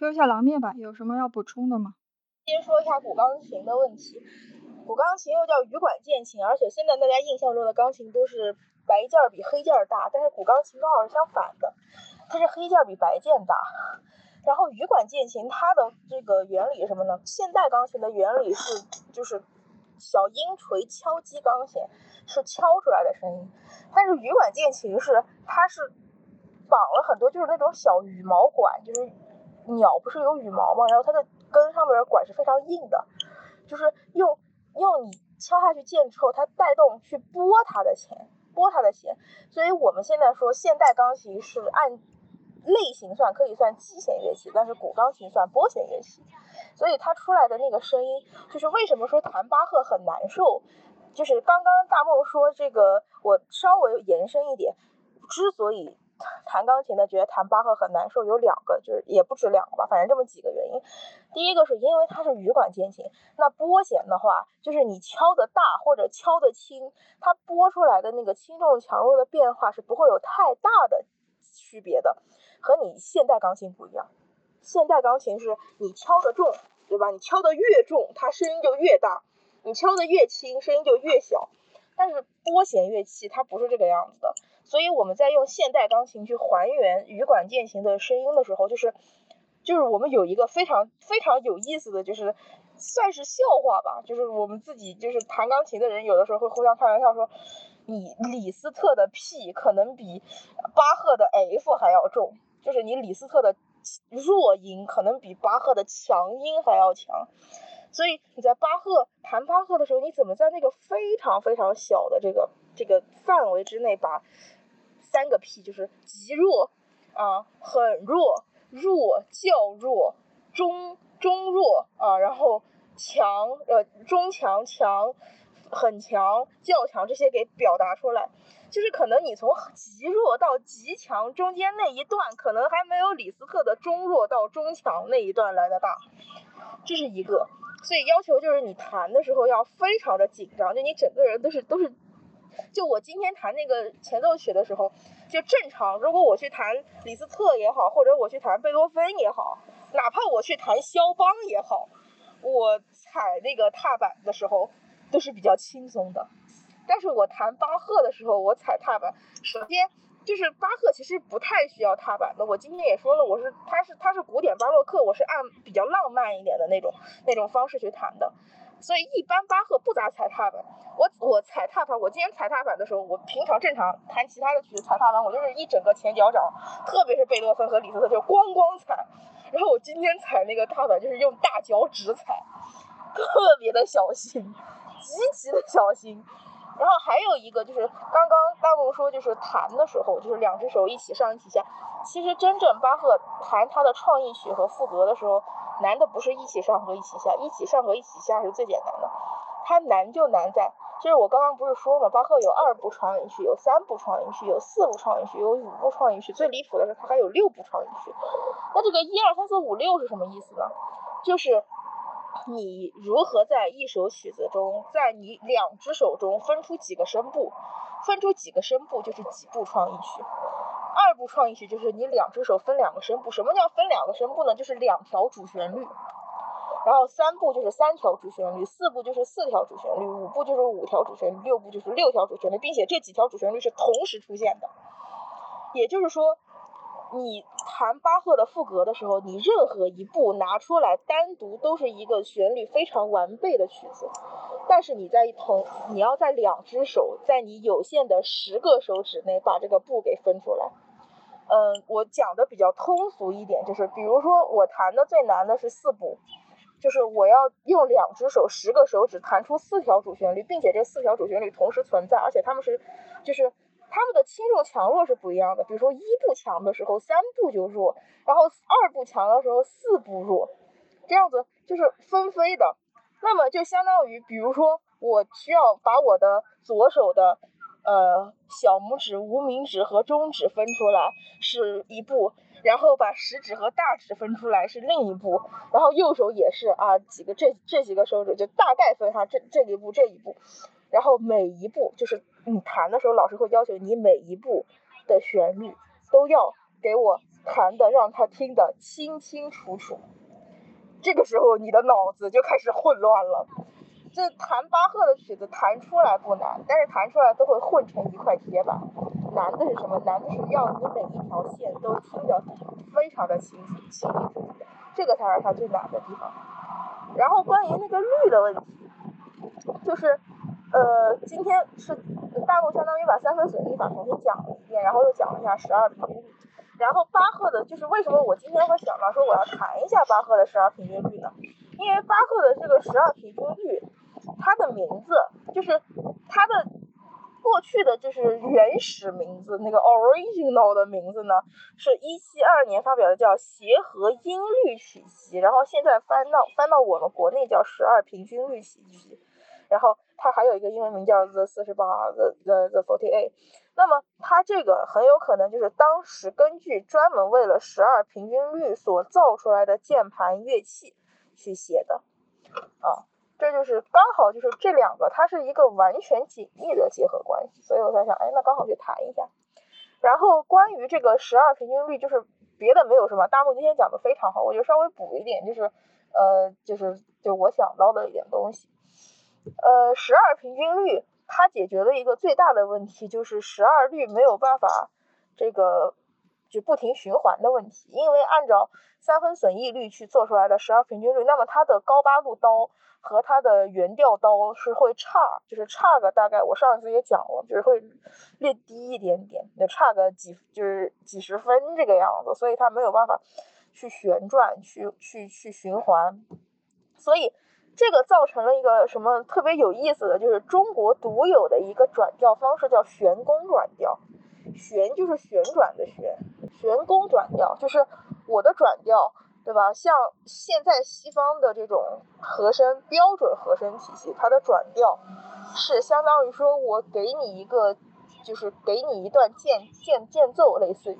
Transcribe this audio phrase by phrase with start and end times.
[0.00, 1.92] 说一下狼面吧，有什么要补充的吗？
[2.46, 4.16] 先说一下古钢琴的问题。
[4.86, 11.74] 古钢琴又叫羽管键琴，而且现在大家印象中的钢琴都是白键比黑键大，但是古钢琴刚好是相反的，
[12.30, 13.52] 它是黑键比白键大。
[14.40, 17.20] 然后羽管键琴它的这个原理是什么呢？
[17.26, 18.80] 现代钢琴的原理是
[19.12, 19.36] 就是
[19.98, 21.84] 小音锤敲击钢弦，
[22.24, 23.52] 是敲出来的声音，
[23.94, 25.92] 但是羽管键琴是它是
[26.70, 29.12] 绑了很多就是那种小羽毛管，就是
[29.70, 30.84] 鸟不是有羽毛吗？
[30.88, 33.04] 然后它的根上面的管是非常硬的，
[33.66, 34.38] 就是用。
[34.76, 38.16] 用你敲下去键之后，它带动去拨它的弦，
[38.54, 39.16] 拨它的弦。
[39.50, 46.22] 所以我们现在说现代钢琴是按类型算，可以算击弦乐器，但是古钢琴算拨弦乐器。
[46.76, 50.62] 所以它出来的那个声音，就是为什么说弹巴赫很难受？
[51.14, 54.72] 就是刚刚大梦说这个，我稍微延伸一点，
[55.28, 55.96] 之所以。
[56.46, 60.80] 弹钢琴的觉得弹巴赫很难受，有两个，就是也不止两个吧，反正这么几个原因。
[61.32, 63.04] 第一个是因为它是羽管键琴，
[63.36, 71.04] 那拨弦的话，就是你敲的大或者敲的轻，它拨出来的那个轻重强弱的变化是不会有太大的
[71.52, 72.16] 区别的，
[72.60, 74.08] 和你现代钢琴不一样。
[74.60, 76.52] 现代钢琴是你敲的重，
[76.88, 77.10] 对吧？
[77.10, 79.22] 你敲的越重，它声音就越大；
[79.62, 81.48] 你敲的越轻，声音就越小。
[81.96, 84.34] 但是拨弦乐器它不是这个样子的。
[84.70, 88.94] 所以我们在用现代钢琴去还原羽管键琴的声音的时候，就是
[89.64, 92.36] 就是我们有一个非常非常有意思的就是
[92.76, 97.28] 算是笑话吧，就是我们自己就是弹钢琴的人有的时候会互相开玩笑说，
[97.86, 100.22] 你李斯特的 P 可能比
[100.72, 103.56] 巴赫的 F 还要重，就是你李斯特的
[104.10, 107.26] 弱音可能比巴赫的强音还要强，
[107.90, 114.22] 所以你在巴赫弹巴赫的时候，你怎么在那个非常非常小的这个这个范围之内把
[115.10, 116.70] 三个 P 就是极弱
[117.14, 120.14] 啊，很弱，弱较弱，
[120.54, 122.62] 中中弱啊，然后
[122.96, 123.26] 强
[123.66, 125.12] 呃中强强，
[125.68, 128.30] 很强较强这些给表达出来，
[128.70, 135.98] 就是可能你从极弱到极强中间那一段，可能还没有李斯特的中弱到中强那一段来的大，
[136.86, 137.48] 这是一个，
[137.82, 141.92] 所以要求就是你弹的时候要非常的紧张，就你整个人都是都是。
[142.72, 144.90] 就我今天弹那个前奏曲的时候，
[145.28, 145.98] 就正常。
[145.98, 146.66] 如果我去弹
[147.04, 149.58] 李斯特也好，或者我去弹贝多芬也好，
[149.92, 151.88] 哪怕我去弹肖邦也好，
[152.42, 154.70] 我踩那个踏板的时候
[155.10, 156.26] 都是比较轻松的。
[156.86, 159.88] 但是我弹巴赫的时候，我踩踏板，首先
[160.24, 162.44] 就是巴赫其实不太需要踏板的。
[162.44, 166.92] 我今天也说了，我是他是他是古典巴洛克，我是按比较浪漫一点的那种
[167.26, 168.32] 那种方式去弹的。
[168.80, 170.64] 所以一般巴赫不咋踩踏板，
[171.00, 176.52] 我我踩踏板，我今天踩踏板的时候，我平常正常弹其他的曲子踩踏板，我就是一整个前脚掌，
[176.84, 178.94] 特别是贝多芬和李斯特就咣咣踩，
[179.50, 182.44] 然后我今天踩那个踏板就是用大脚趾踩，
[183.14, 183.24] 特
[183.58, 184.42] 别的小心，
[185.00, 186.22] 极其的小心。
[186.78, 191.64] 然后还有一个就是刚刚大龙说就是弹的时候，就是两只手一起上一起下，
[192.04, 195.42] 其实真正巴赫弹他的创意曲和赋格的时候。
[195.82, 199.10] 难的不是一起上和一起下，一起上和一起下是最简单的。
[199.64, 206.32] 它难就难在，就是我刚刚不是说了，巴赫有二部创意曲，有三部创意曲，有四部创意曲，有五部创意曲。
[206.32, 208.12] 最离谱的是，它还有六部创意曲。
[208.74, 210.70] 那这个一二三四五六是什么意思呢？
[211.24, 211.64] 就是
[212.46, 217.52] 你如何在一首曲子中，在你两只手中分出几个声部，
[218.06, 220.22] 分出几个声部就是几部创意曲。
[220.96, 224.54] 二部创意曲就是你两只手分两个声部，什么叫分两个声部呢？
[224.54, 225.86] 就是两条主旋律。
[226.86, 234.68] 然后三部就是三条主旋律，四部就是四条主旋律，五部就是五条主旋律，六部就是六条主旋律，并且这几条主旋律是同时出现的。
[235.74, 236.38] 也就是说，
[237.12, 244.08] 你弹巴赫的赋格的时候，你任何一部拿出来单独都是一个旋律非常完备的曲子。
[244.68, 250.70] 但是你在同你要在两只手，在你有限的十个手指内把这个部给分出来。
[251.52, 256.16] 嗯，我讲的比较通俗一点，就是比如说我弹的最难的是四部，
[256.80, 262.80] 就是我要用两只手十个手指弹出四条主旋律，并且这四条主旋律同时存在，而且它们是
[263.22, 263.52] 就是
[263.90, 265.62] 它们的轻重强弱是不一样的。
[265.64, 267.94] 比如说一步强的时候三步就弱，
[268.26, 270.48] 然后二步强的时候四步弱，
[271.06, 272.76] 这样子就是分飞的。
[273.22, 277.38] 那么就相当于，比如说我需要把我的左手的。
[277.82, 278.30] 呃，
[278.60, 281.08] 小拇指、无名指和中指分出来
[281.40, 282.30] 是一步，
[282.62, 285.40] 然后把食指和大指分出来是另一步，
[285.72, 290.36] 然后右手也是啊，几个这这几个手指就大概分上这这一步这一步，
[290.90, 294.66] 然后每一步就是你弹的时候，老师会要求你每一步
[295.06, 295.74] 的旋律
[296.12, 299.98] 都要给我弹的让他听得清清楚楚。
[301.02, 303.46] 这个时候你的脑子就开始混乱了。
[304.12, 308.76] 这弹巴赫的曲子弹出来不难，但是弹出来都会混成一块铁板。
[309.34, 310.00] 难的是什么？
[310.04, 312.42] 难的是要你每一条线都听得
[312.94, 314.52] 非常的清楚、清清楚楚，
[314.94, 316.30] 这个才是它最难的地方。
[317.16, 318.62] 然后关于那个律的问题，
[319.84, 320.18] 就是
[320.72, 321.94] 呃，今天是
[322.46, 326.34] 大陆相当于把三分损益法重新讲了一遍，然后又讲了一下十二平均律。
[326.78, 331.30] 然后巴赫的，就是为什么我今天会想到说我要谈一下巴赫的十二平均律呢？
[331.78, 333.82] 因为巴赫的这个十二平均律，
[334.40, 335.14] 它的名字
[335.52, 335.80] 就是
[336.28, 336.79] 它的。
[337.50, 341.34] 过去的就是原始名字，那个 original 的名字呢，
[341.76, 349.18] 是一七二年发表的，叫协和音律曲集，然后现在翻到翻到我们国内叫十二平均律曲集，
[349.68, 353.32] 然后它还有一个英文名叫 the 四十八 the the the forty eight，
[353.74, 360.94] 那么它这个很有可能就是当时根据专门为了十二平均律所造出来的键盘乐器
[361.34, 362.00] 去写的，
[362.78, 363.10] 啊。
[363.40, 369.26] 这就是刚好就是这两个，它是一个完全紧密的结合关系，所以我在想，哎，那刚好去谈一下。
[370.02, 372.22] 然后关于这个十二平均律，就是
[372.58, 378.68] 别的没有什么，大木今天讲的非常好，我就稍微补一点，就是呃，就是就我想到的一点东西。
[379.62, 384.90] 呃，十二平均律它解决了一个最大的问题，就是十二律没有办法
[385.36, 385.94] 这个
[386.50, 388.68] 就不停循环的问题，因为按照
[389.00, 392.70] 三分损益律去做出来的十二平均律，那么它的高八度刀。
[393.00, 397.82] 和它的原调刀是会差，就是差个大概，我上一次也讲了，就是会
[398.38, 403.18] 略低一点点，就差个几，就是几十分这个样子，所以它没有办法
[403.72, 406.24] 去旋转，去去去循环，
[406.98, 407.32] 所以
[407.74, 413.98] 这个造成了一个什么特别有意思的就是中国独有的一个转调方式，叫旋弓转调，
[414.54, 416.16] 旋就是旋转的旋，
[416.60, 417.86] 旋弓转调就是
[418.26, 419.12] 我的转调。
[419.44, 419.72] 对吧？
[419.72, 419.94] 像
[420.26, 421.82] 现在西方的这种
[422.20, 424.98] 和声标准和声体系，它的转调
[425.56, 427.74] 是相当于说我给你一个，
[428.24, 430.98] 就是给你一段间间间奏，类似于，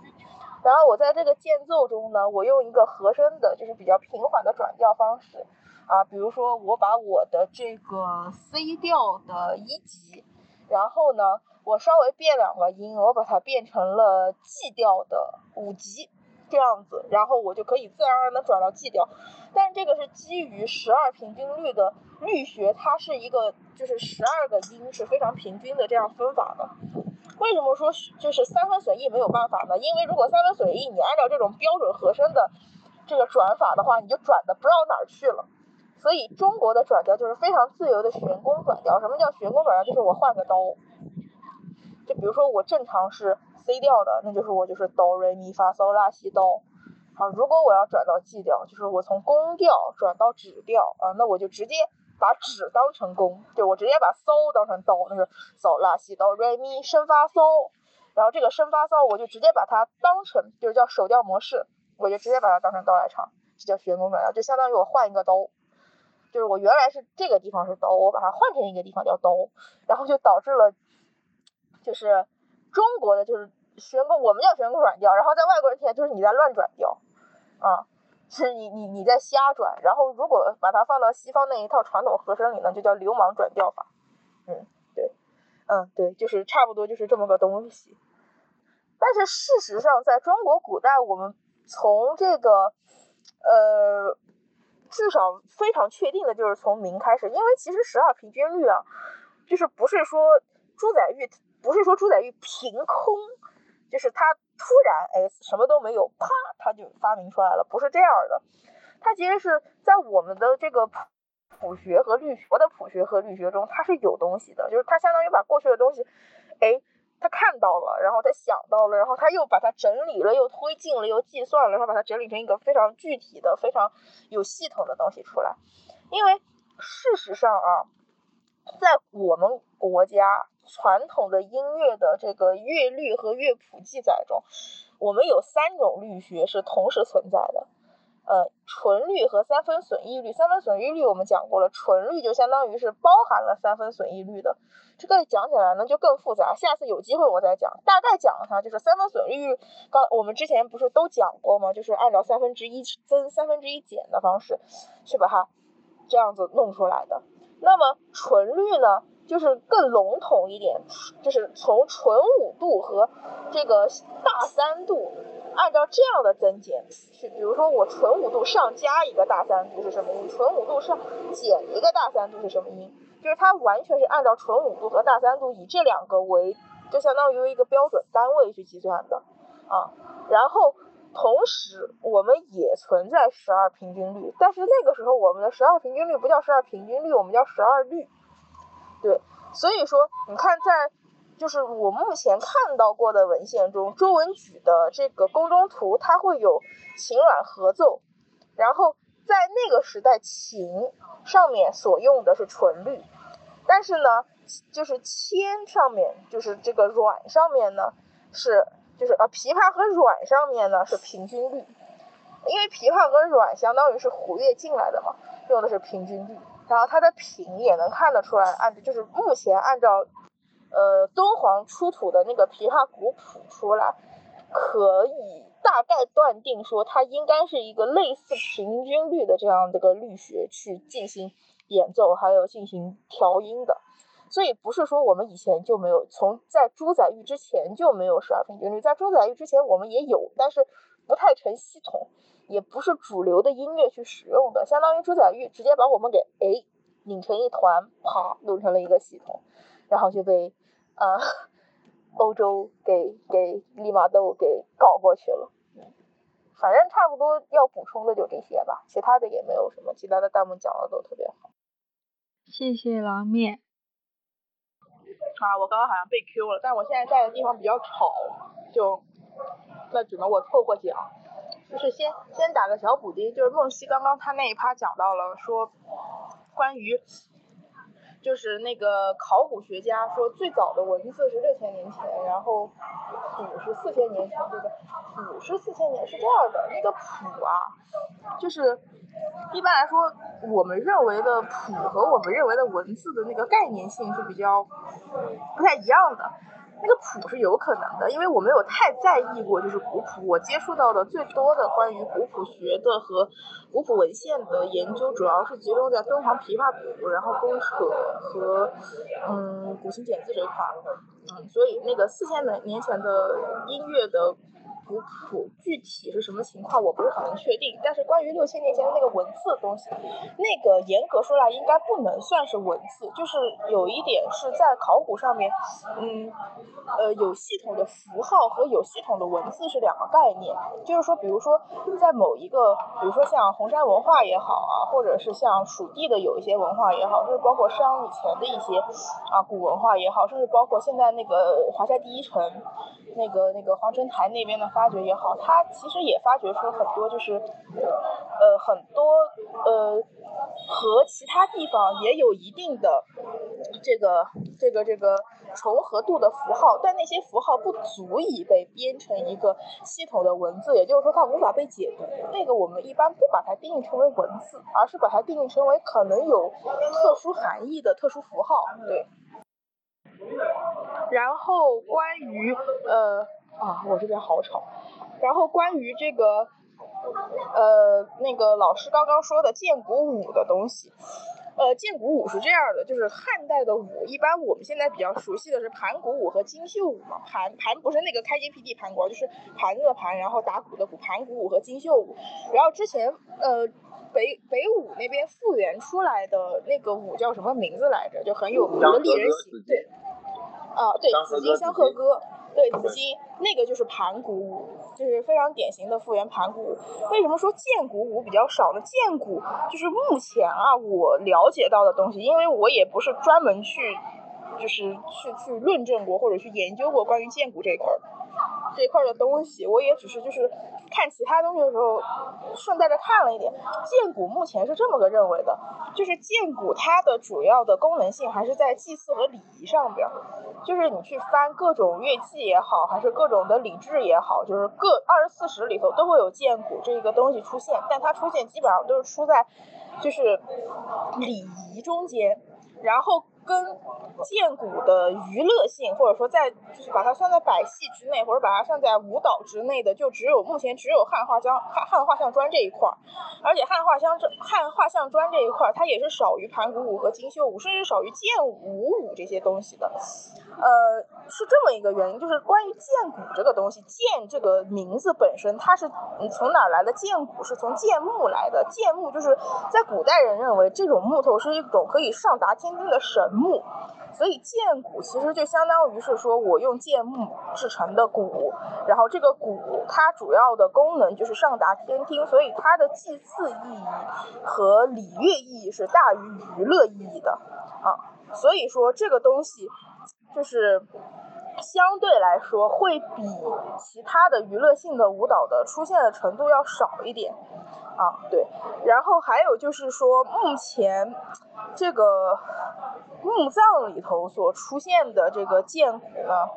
[0.65, 5.47] 然后我在这个间奏中呢，我用一个和声的，就是比较平缓的转调方式
[5.87, 10.25] 啊，比如说我把我的这个 C 调的一级，
[10.69, 11.23] 然后呢，
[11.65, 16.09] 我稍微变两个音，我把它变成了 G 调的五级。
[16.51, 19.09] 这样子，然后我就可以自然而然的转到 G 调，
[19.55, 26.69] 但这个是基于十二平均律的律学，它是一个就是十二个音是非常平均的这样分法的。
[27.39, 29.79] 为什么说就是三分损益没有办法呢？
[29.79, 32.51] 因为如果三分损益你按照这种标准和声的
[33.07, 35.47] 这个转法的话，你就转的不知道哪儿去了。
[35.97, 39.01] 所以中国的转调就是非常自由的旋弓转调。
[39.01, 39.85] 什么叫旋弓转调？
[39.85, 40.57] 就是我换个刀，
[42.11, 43.39] 就比如说我正常是。
[43.63, 46.63] C 调的，那就是我就是哆瑞咪发嗦拉西哆。
[47.15, 51.75] 好，如果我要转到 G 调，就是我从宫调转到指调啊，那我就直接
[52.19, 55.29] 把指当成宫，就我直接把嗦当成哆，那是
[55.61, 57.71] 嗦拉西哆瑞咪升发嗦。
[58.15, 61.67] 然后这个升发嗦，我就直接把它当成就是叫手调模式，
[61.99, 65.51] 我就直接把它当成哆来唱，这叫旋弓转调，就相当于我换一个哆，
[66.33, 69.51] 就是我原来是这个地方是哆，我把它换成一个地方叫哆，
[69.87, 70.73] 然后就导致了
[71.83, 72.27] 就是
[72.73, 73.51] 中国的就是。
[73.77, 77.01] 旋弓，我们叫旋弓转调，然后在外国人听来就是你在乱转调，
[77.61, 77.87] 啊，
[78.29, 83.87] 是你你你在瞎转，然后如果把它放到西方那一套传统和声里呢，就叫流氓转调法，
[84.47, 85.11] 嗯，对，
[85.67, 87.97] 嗯对，就是差不多就是这么个东西。
[88.99, 92.51] 但是事实上，在中国古代，我们从这个，
[93.43, 94.19] 呃，
[94.91, 98.83] 至少非常确定的就是从明开始，因为其实十二平均律啊，
[99.47, 100.21] 就是不是说
[100.77, 101.31] 朱载堉，
[101.63, 103.15] 不是说朱载堉凭空。
[103.91, 104.25] 就是他
[104.57, 108.41] 突然哎什么都没有，啪他就发明出来了，不是这样的。
[109.01, 114.71] 他其实是在我们的这个谱学和律学的谱学和律学中，它是有东西的。
[114.71, 116.07] 就是他相当于把过去的东西，
[116.61, 116.81] 哎，
[117.19, 123.91] 他看到了，然后他想到了，然后他又把它整理了，又推进了，又计算了，然后把它整理成一个非常具体的、非常
[124.29, 125.57] 有系统的东西出来。
[126.13, 126.41] 因为
[126.79, 127.91] 事实上啊，
[128.81, 130.47] 在我们国家。
[130.67, 134.43] 传统的音乐的这个乐律和乐谱记载中，
[134.99, 137.67] 我们有三种律学是同时存在的，
[138.27, 140.33] 呃，纯律和三分损益律。
[140.33, 144.57] 三分损益律我们讲过了，纯律就相当于是包含了三分损益律的。
[144.99, 147.73] 这个讲起来呢就更复杂，下次有机会我再讲。
[147.87, 149.59] 大概讲一下，就是三分损益律，
[149.91, 151.73] 刚我们之前不是都讲过吗？
[151.73, 154.61] 就是按照三分之一增、三分之一减的方式
[155.07, 155.49] 去把它
[156.09, 157.23] 这样子弄出来的。
[157.63, 159.03] 那么纯律呢？
[159.31, 160.81] 就是更笼统一点，
[161.23, 163.09] 就是从纯五度和
[163.53, 163.87] 这个
[164.25, 165.13] 大三度
[165.55, 170.99] 按照这样的增减去，比如说我纯五度上加一个大三度是什么音，纯五度上
[171.33, 176.57] 减一个大三度是什么音，就是它完全是按照纯五度和大三度以这两个为，
[176.91, 179.23] 就相当于一个标准单位去计算的
[179.69, 179.95] 啊。
[180.29, 180.75] 然后
[181.15, 188.09] 同时我们也存在十二平均律，但是那个时候我们的十二平均律不叫十二平均律，我们叫十二律。
[189.03, 189.21] 对，
[189.53, 190.93] 所以说你看在。
[191.39, 196.61] 就是我目前看到过的文献中，周文举的这个宫中图，它会有
[196.99, 198.03] 琴阮合奏，
[198.57, 200.93] 然后在那个时代，琴
[201.25, 203.03] 上面所用的是纯律，
[203.67, 204.27] 但是呢，
[204.71, 207.95] 就是铅上面，就是这个阮上面呢，
[208.35, 208.67] 是
[208.99, 211.65] 就是呃琵琶和阮上面呢是平均律，
[212.47, 215.17] 因为琵琶和阮相当于是胡乐进来的嘛，
[215.49, 216.37] 用的是平均律，
[216.71, 220.07] 然后它的品也能看得出来，按照就是目前按照。
[220.73, 223.93] 呃，敦煌出土的那个琵琶古谱出来，
[224.53, 231.33] 可以大概断定说，它应该是一个类似平均律的这样的个律学去进行
[231.67, 233.79] 演奏，还有进行调音的。
[234.31, 240.65] 所以不是说我们以前就没有，从在朱载堉之前就没有十二平均律，在朱载堉之前我们也有，但是
[241.09, 242.07] 不太成系统，
[242.51, 246.65] 也不是主流的音乐去使用的，相当于朱载玉直接把我们给哎
[247.05, 249.41] 拧成一团，啪弄成了一个系统，
[249.89, 250.53] 然后就被。
[251.01, 251.17] 啊，
[252.19, 252.93] 欧洲给
[253.31, 255.51] 给利玛窦给搞过去了，
[256.61, 261.49] 反正差不多要补充的就这些吧，其他的也没有什么，其他的弹幕讲的都特别好。
[262.45, 263.63] 谢谢狼面。
[265.41, 268.13] 啊，我刚刚好像被 Q 了，但我现在在的地方比较吵，
[268.75, 269.03] 就
[269.95, 270.95] 那只能我凑合讲，
[271.71, 275.71] 就是先先打个小补丁，就是梦溪刚刚他那一趴讲到了说
[276.55, 277.01] 关于。
[278.23, 284.69] 就是那个考古学家说，最早的文字是六千年前，然后谱是四千年前，对吧？
[285.17, 287.65] 谱是四千年，是这样的，那个谱啊，
[288.39, 288.79] 就是
[289.55, 289.99] 一般来说，
[290.53, 294.63] 我们认为的谱和我们认为的文字的那个概念性是比较
[295.57, 296.31] 不太一样的。
[296.83, 300.27] 那个谱是有可能的，因为我没有太在意过，就是古谱。
[300.27, 303.29] 我接触到的最多的关于古谱学的和
[303.73, 307.85] 古谱文献的研究，主要是集中在敦煌琵琶谱，然后公扯
[308.21, 308.73] 和
[309.29, 310.55] 嗯古琴简字这一块。
[311.31, 314.37] 嗯，所以那个四千年年前的音乐的。
[314.91, 317.79] 古谱具体是什么情况，我不是很能确定。
[317.79, 319.89] 但是关于六千年前的那个文字的东西，
[320.35, 323.39] 那个严格说来应该不能算是文字，就是
[323.71, 325.49] 有一点是在考古上面，
[325.97, 326.27] 嗯，
[326.99, 330.51] 呃，有系统的符号和有系统的文字是两个概念。
[330.85, 331.55] 就是说，比如说
[332.01, 338.81] 在某一个，比如说像红山文化也好啊，或者是像蜀地的有一些文化也好，甚至包括商以前的一些
[339.31, 342.43] 啊古文化也好，甚至包括现在那个华夏第一城。
[343.17, 349.13] 那个那个皇城台那边的发掘也好，它其实也发掘出很多，就是呃很多
[349.69, 350.01] 呃
[350.67, 353.05] 和其他地方也有一定的
[353.85, 354.25] 这个
[354.59, 355.15] 这个这个
[355.55, 362.05] 重合度的符号，但那些符号不足以被编成一个系统的文字，也就是说它无法被解读。
[362.33, 369.07] 那个我们一般不把它定义成为文字，而是把它定义成为可能有特殊含义的特殊符号，对。
[371.11, 372.55] 然后关于
[372.87, 373.27] 呃
[373.61, 374.65] 啊，我这边好吵。
[375.21, 376.49] 然后关于这个
[377.55, 380.91] 呃那个老师刚刚说的剑骨舞的东西，
[381.57, 387.21] 呃剑骨舞是这样的，就是汉代的舞，一般我们现在比较熟悉的是盘古舞和金绣舞嘛。
[387.27, 392.17] 盘盘不是那个开天辟地盘古，就是盘子的盘，然后打鼓的鼓，盘古舞和金绣舞。
[392.53, 393.67] 然后之前呃
[394.15, 398.25] 北北舞那边复原出来的那个舞叫什么名字来着？
[398.25, 399.87] 就很有名的丽人行，对。
[400.71, 402.21] 啊，对，紫金香鹤歌，
[402.55, 406.77] 对，紫金那个就是盘古舞，就是非常典型的复原盘古舞。
[407.11, 408.81] 为什么说建古舞比较少呢？
[408.81, 409.41] 建古
[409.71, 413.81] 就是目前啊，我了解到的东西，因为我也不是专门去，
[414.59, 418.01] 就是去去论证过或者去研究过关于建古这一块儿。
[418.77, 420.49] 这一块的东西，我也只是就是
[420.91, 422.01] 看其他东西的时候，
[422.55, 423.53] 顺带着看了一点。
[423.53, 425.59] 剑骨目前是这么个认为的，
[425.95, 430.09] 就是剑骨它的主要的功能性还是在祭祀和礼仪上边。
[430.65, 439.47] 就是你去翻各种乐器也好，还是各种的礼制也好，就是各二十四史里头都会有剑骨这个东西出现，但它出现基本上都是出在
[440.01, 440.39] 就是
[441.19, 442.41] 礼仪中间，
[442.83, 443.25] 然后。
[443.51, 443.67] 跟
[444.23, 452.95] 剑骨的娱乐性，或者说在就是把它算在百戏之内，或者把它算在舞蹈之内的，就只有目前只有汉画像汉汉画像砖这一块儿，
[453.43, 459.91] 而且汉画像这汉画像砖这一块儿，它也是少于盘古舞和金绣舞，甚至少于建舞舞这些东西的。
[460.57, 465.89] 呃，是这么一个原因，就是关于剑骨这个东西，剑这个名字本身它是
[466.31, 466.93] 从哪儿来的？
[466.93, 469.37] 剑骨是从剑木来的，剑木就是
[469.71, 473.63] 在古代人认为这种木头是一种可以上达天庭的神木。
[474.13, 478.53] 所以剑骨其实就相当于是说我用剑木制成的鼓，
[478.87, 483.85] 然后这个鼓它主要的功能就是上达天听，所以它的祭祀意义
[484.45, 486.19] 和礼乐意义是大于
[486.59, 487.97] 娱乐意义的啊。
[488.35, 489.67] 所以说这个东西
[490.35, 490.81] 就是
[491.61, 493.23] 相对来说会比
[493.79, 497.33] 其他的娱乐性的舞蹈的出现的程度要少一点
[497.97, 498.29] 啊。
[498.31, 498.47] 对，
[498.85, 501.15] 然后还有就是说目前
[501.75, 502.39] 这个。
[503.23, 506.49] 墓葬里头所出现的这个剑骨呢，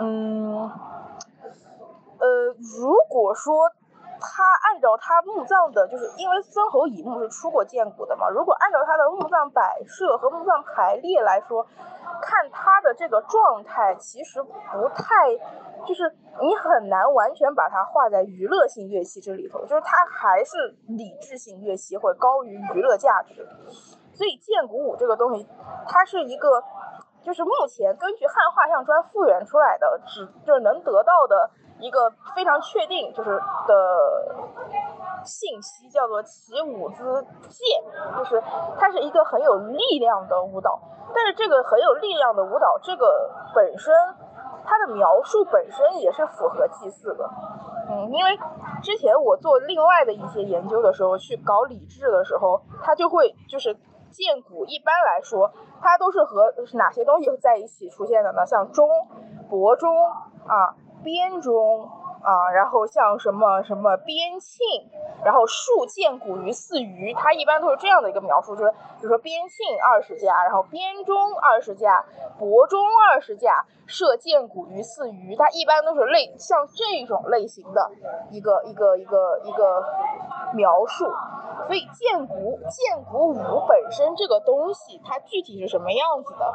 [0.00, 0.70] 嗯，
[2.18, 3.70] 呃，如果说
[4.20, 11.66] 他按照他墓葬的，就是因为孙侯乙墓是出过剑骨的嘛，如果按照他的墓葬摆设和墓葬排列来说，
[12.22, 15.34] 看他的这个状态，其实不太，
[15.86, 23.48] 就是你很难完全把它划在娱乐性乐器这里头，就是它还是理智性乐器会高于娱乐价值。
[24.12, 25.48] 所以剑骨舞这个东西，
[25.88, 26.62] 它是一个，
[27.22, 31.50] 就是目前根据汉画像砖复原出来的，只就是能得到的
[31.80, 33.30] 一个非常确定就是
[33.66, 33.74] 的
[35.24, 37.82] 信息，叫做起舞姿剑，
[38.16, 38.42] 就是
[38.78, 40.80] 它是一个很有力量的舞蹈。
[41.14, 43.92] 但是这个很有力量的舞蹈，这个本身
[44.64, 47.28] 它的描述本身也是符合祭祀的。
[47.88, 48.38] 嗯，因为
[48.82, 53.76] 之前我做另外的一些研究的时候，去搞礼制的时候，它就会就是。
[54.10, 55.48] 剑骨一般来说，
[55.80, 58.44] 它都是和哪些东西在一起出现的呢？
[58.44, 58.88] 像钟、
[59.48, 59.88] 钹钟
[60.48, 61.88] 啊、编钟
[62.22, 64.58] 啊，然后像什么什么编磬，
[65.24, 72.04] 然后竖剑骨于四鱼，它一般都是这样的一个描述，就是比如说编磬二十架，然后编钟二十架，
[72.38, 72.78] 博钟
[73.10, 77.90] 二十架，设剑骨于四鱼，它一般都是类像这种类型的
[78.30, 79.84] 一个一个一个一个
[80.54, 81.06] 描述。
[81.66, 86.54] 所以剑骨剑骨舞本身这个东西，它具体是什么样子的？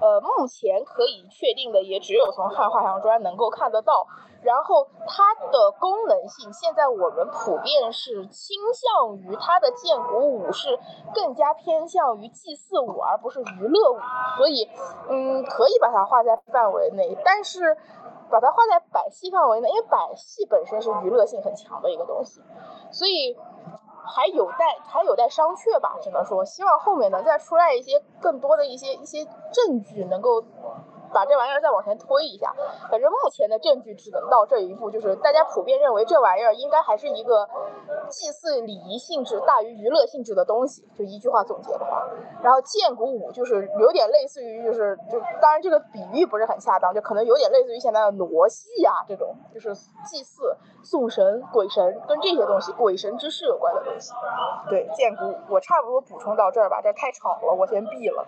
[0.00, 4.06] 呃，目前可以确定的也只有从汉画像砖能够看得到。
[4.42, 10.76] 然后它的功能性，现在我们普遍是倾向于它的剑骨舞是
[11.14, 13.98] 更加偏向于祭祀舞，而不是娱乐舞。
[14.36, 14.68] 所以，
[15.08, 17.76] 嗯，可以把它划在范围内，但是
[18.32, 22.40] 把它画在百戏范围内，因为百戏本身是娱乐性很强的一个东西，
[22.90, 23.36] 所以。
[24.04, 30.42] 还有待还有待商榷吧，只能说希望后面能再出来一些更多的一些一些证据，能够。
[31.12, 32.54] 把这玩意儿再往前推一下，
[32.90, 37.48] 反正目前的证据只能到这一步，就是大家普遍认为这玩意儿应该还是一个
[38.08, 42.08] 祭祀礼仪性质大于娱乐性质的东西，就一句话总结的话。
[42.42, 49.74] 然后剑骨舞就是有点类似于，就是就当然这个比喻不是很恰当，就可能有点类似于现在的傩戏啊这种，就是
[50.06, 54.12] 祭祀送神鬼神跟这些东西鬼神之事有关的东西。
[54.68, 58.26] 对剑骨，我差不多补充到这儿吧，这太吵了，我先闭了。